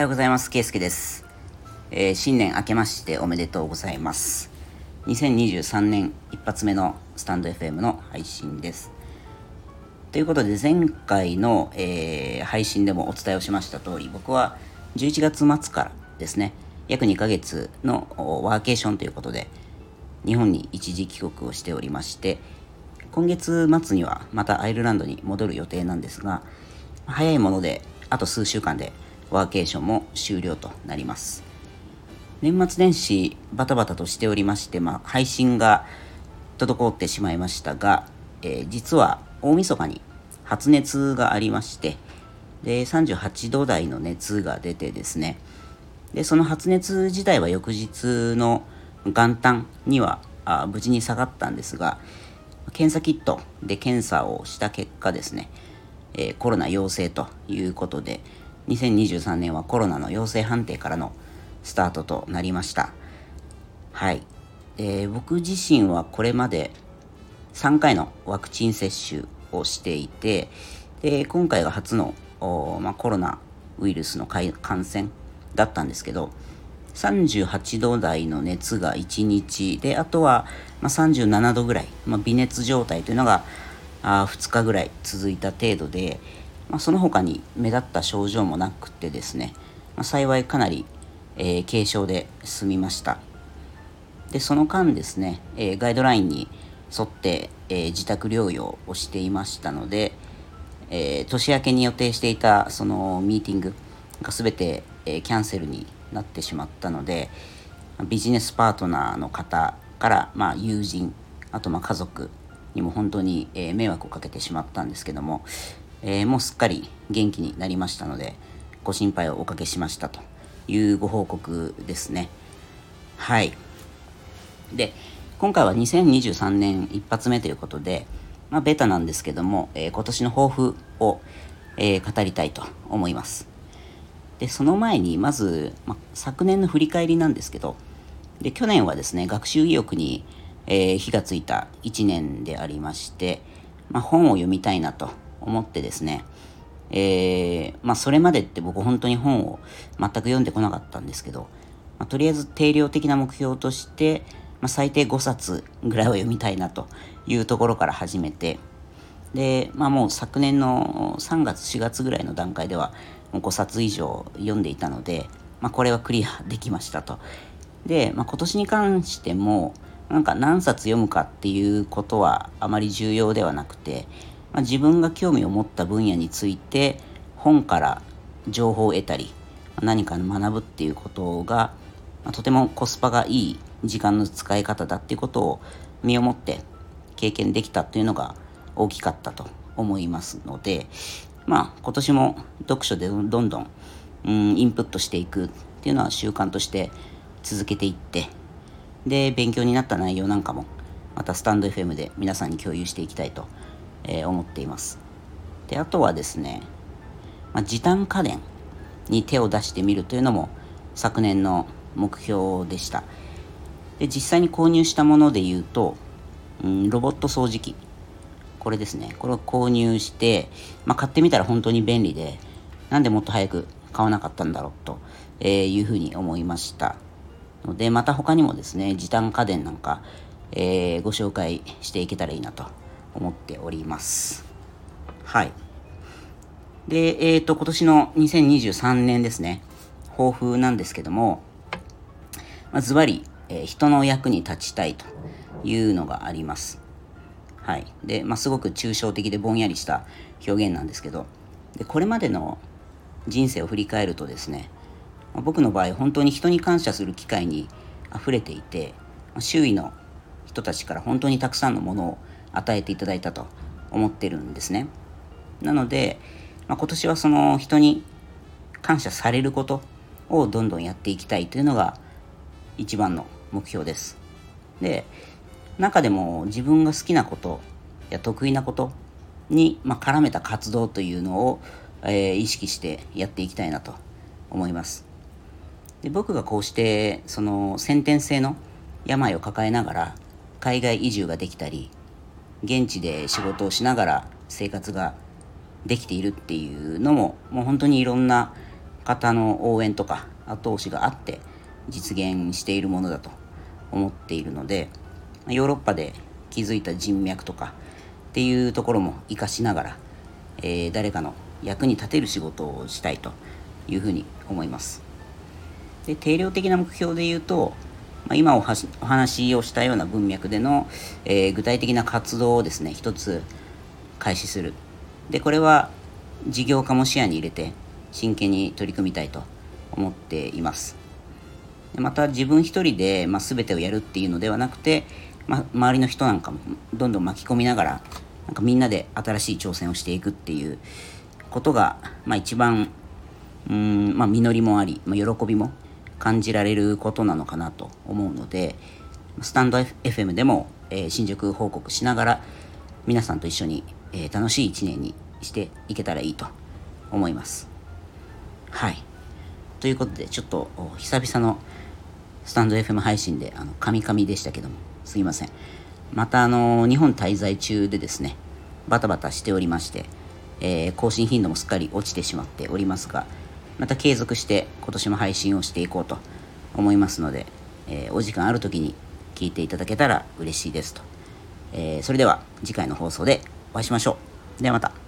[0.00, 0.48] はようございます。
[0.48, 1.26] ケイスケです、
[1.90, 4.50] えー、新年明けましておめでとうございます。
[5.04, 8.90] 2023年一発目のスタンド FM の配信です。
[10.10, 14.56] ということで前回の、えー、配信でもお伝えをしました通り僕は
[14.96, 16.54] 11月末からですね
[16.88, 18.06] 約2ヶ月の
[18.42, 19.48] ワーケーションということで
[20.24, 22.38] 日本に一時帰国をしておりまして
[23.12, 26.40] 今月末にはまたアイルランドに戻る予定なんですが
[27.04, 28.94] 早いものであと数週間で
[29.30, 31.50] ワーケーションも終了となります。
[32.42, 35.84] 年末年始バタバタとしておりまして、まあ、配信が
[36.56, 38.06] 滞ってしまいましたが、
[38.40, 40.00] えー、実は大晦日に
[40.44, 41.96] 発熱がありまして
[42.62, 45.38] で38度台の熱が出てですね
[46.14, 48.62] でその発熱自体は翌日の
[49.04, 51.98] 元旦にはあ無事に下がったんですが
[52.72, 55.50] 検査キットで検査をした結果ですね、
[56.14, 58.20] えー、コロナ陽性ということで
[58.68, 61.12] 2023年はコロナの陽性判定からの
[61.62, 62.92] スタートとなりました。
[63.92, 64.22] はい、
[64.78, 66.70] えー、僕自身はこれまで
[67.54, 70.48] 3回のワクチン接種をしていて
[71.02, 72.14] で今回が初の
[72.80, 73.38] まあ、コロナ
[73.78, 75.08] ウイルスの感染
[75.54, 76.30] だったんですけど
[76.94, 80.46] 38度台の熱が1日であとは、
[80.80, 83.44] まあ、37度ぐらい、まあ、微熱状態というのが
[84.02, 86.18] あ2日ぐらい続いた程度で、
[86.70, 89.52] まあ、その他に目立った症状もなくてですね、
[89.96, 90.86] まあ、幸いかなり、
[91.36, 93.18] えー、軽症で済みました。
[94.30, 96.48] でその間ですね、えー、ガイドラインに
[96.96, 100.12] 沿って、えー、自宅療養をしていましたので、
[100.90, 103.74] え年明けに予定していたそのミーティング
[104.22, 107.30] が全て、えキャンセルになってしまったので
[108.08, 111.14] ビジネスパートナーの方から、まあ、友人
[111.52, 112.28] あとまあ家族
[112.74, 115.42] にも本当に、え迷惑をかけてしまったんですけども、
[116.02, 118.34] えー、もうすっかり元気になりましたので
[118.84, 120.20] ご心配をおかけしましたと
[120.68, 122.28] いうご報告ですね。
[123.16, 123.52] はい。
[124.72, 124.92] で
[125.38, 128.06] 今回は2023年一発目ということで、
[128.50, 131.20] まあ、ベタなんですけども、えー、今年の抱負を、
[131.76, 133.48] えー、語りたいと思います。
[134.38, 137.76] でその前にまず、ま、昨年の振り返りなんですけど
[138.40, 140.24] で去年はですね学習意欲に、
[140.66, 143.42] えー、火がついた1年でありまして、
[143.90, 146.24] ま本を読みたいなと思ってですね
[146.90, 149.60] えー、まあ、それまでって僕本当に本を
[149.98, 151.42] 全く読んでこなかったんですけど、
[151.98, 154.22] まあ、とりあえず定量的な目標として、
[154.60, 156.88] まあ、最低5冊ぐらいは読みたいなと
[157.26, 158.58] いうところから始めて
[159.34, 162.92] で、まあ、もう昨年の3月4月ぐらいの段階では
[163.32, 165.26] 5冊以上読んでいたので、
[165.60, 167.20] まあ、これはクリアできましたと。
[167.86, 169.74] で、まあ、今年に関しても
[170.08, 174.06] なんか何冊読むかっていうことはあまり重要ではなくて、
[174.52, 176.98] まあ、自分が興味を持った分野について
[177.36, 178.02] 本から
[178.48, 179.32] 情報を得たり
[179.82, 181.72] 何か学ぶっていうことが、
[182.24, 185.60] まあ、とてもコスパがいい時間の使い方だっていうことを
[186.02, 186.60] 身をもって
[187.16, 188.34] 経験できたっていうのが
[188.76, 189.46] 大きかったと
[189.76, 190.86] 思いますので、
[191.46, 193.70] まあ、今年も読書でどんどん、
[194.24, 195.48] うん、インプットしていくっ
[195.82, 196.90] ていうのは習慣として
[197.42, 198.28] 続けていって
[199.06, 200.66] で勉強になった内容なんかも
[201.14, 203.46] またスタンド FM で皆さんに共有していきたいと、
[204.04, 204.98] え、思っています。
[205.68, 206.62] であとはですね、
[207.52, 208.40] まあ、時短家電
[209.08, 210.48] に手を出してみるというのも
[210.94, 213.04] 昨年の目標でした。
[213.98, 215.96] で実際に購入したもので言うと、
[216.64, 217.74] うん、ロボット掃除機。
[218.58, 219.14] これですね。
[219.18, 220.48] これを購入して、
[220.84, 222.38] まあ、買ってみたら本当に便利で
[222.90, 224.98] なんでもっと早く買わなかったんだろうと、
[225.40, 226.96] えいうふうに思いました。
[227.64, 230.02] のでまた他にもですね時短家電なんか、
[230.52, 232.64] えー、ご紹介していけたらいいなと
[233.14, 234.44] 思っております。
[235.24, 235.52] はい。
[236.88, 239.62] でえっ、ー、と今年の2023年ですね。
[240.16, 241.42] 抱負なんですけども
[242.72, 245.06] まあずばり、えー、人の役に立ちたいと
[245.64, 246.80] いうのがあります。
[247.62, 247.86] はい。
[248.04, 250.04] で、まあ、すごく抽象的でぼんやりした
[250.46, 251.26] 表現なんですけど、
[251.76, 252.58] でこれまでの
[253.28, 254.70] 人生を振り返るとですね、
[255.34, 257.68] まあ、僕の場合、本当に人に感謝する機会に
[258.14, 258.94] 溢れていて、
[259.34, 259.92] まあ、周囲の
[260.46, 262.18] 人たちから本当にたくさんのものを
[262.52, 263.46] 与えていただいたと
[263.90, 264.88] 思ってるんですね。
[265.62, 266.18] なので、
[266.68, 268.02] まあ、今年はその人に
[268.82, 269.82] 感謝されること
[270.28, 271.96] をどんどんやっていきたいというのが
[272.78, 274.16] 一番の目標です。
[274.80, 275.04] で、
[275.78, 277.60] 中でも自分が好きなこと
[278.10, 278.92] や得意なこと
[279.48, 281.60] に、まあ、絡めた活動というのを、
[282.02, 283.94] えー、意識してやっていきたいなと
[284.50, 285.04] 思います。
[286.02, 288.56] で僕がこうしてその先天性の
[289.04, 290.14] 病を抱えながら
[290.58, 291.90] 海外移住ができたり
[292.62, 295.14] 現地で仕事をしながら生活が
[295.86, 298.52] できているっていうのももう本当にいろんな
[299.04, 301.40] 方の応援とか後押しがあって
[301.88, 303.30] 実現しているものだと
[303.90, 304.88] 思っているので
[305.48, 306.12] ヨーロッパで
[306.50, 307.72] 築いた人脈とか
[308.30, 309.96] っていうところも活かしながら、
[310.58, 313.32] えー、誰かの役に立てる仕事をしたいと
[313.88, 315.02] いうふうに思います。
[316.06, 317.72] で定量的な目標で言うと、
[318.26, 320.88] まあ、今お話をしたような文脈での、
[321.24, 323.42] えー、具体的な活動をですね一つ
[324.18, 324.72] 開始する。
[325.30, 325.90] でこれは
[326.48, 327.72] 事業化も視野に入れて
[328.12, 329.42] 真剣に取り組みたいと
[329.92, 330.96] 思っています。
[331.96, 335.04] また自分一人で、まあ、全てをやるっていうのではなくて、
[335.48, 336.58] まあ、周りの人なんかも
[336.94, 338.02] どんどん巻き込みながら
[338.46, 340.78] なんかみんなで新しい挑戦をしていくっていう
[341.50, 342.90] ことが、まあ、一番
[343.68, 345.72] うん、まあ、実りもあり、まあ、喜びも
[346.20, 348.76] 感じられることなのかなと思うので
[349.40, 352.42] スタンド FM でも、えー、進捗報告しながら
[353.06, 353.82] 皆さんと一緒に、
[354.12, 356.46] えー、楽しい一年にしていけたらいいと
[357.10, 357.68] 思います。
[358.70, 359.02] はい。
[359.80, 361.58] ということで、ちょっと久々の
[362.44, 365.48] スタンド FM 配信で、あの、カミカミでしたけども、すいません。
[366.12, 368.36] また、あの、日本滞在中でですね、
[368.88, 370.04] バタバタしておりまして、
[370.60, 373.24] えー、更新頻度もすっかり落ちてしまっておりますが、
[373.80, 376.18] また継続して今年も配信をしていこうと
[376.74, 377.46] 思いますので、
[377.88, 378.94] えー、お時間ある時に
[379.34, 381.00] 聞いていただけたら嬉しいですと。
[381.72, 383.40] えー、それでは次回の放送で
[383.72, 384.18] お会いしましょ
[384.60, 384.62] う。
[384.62, 384.99] ではまた。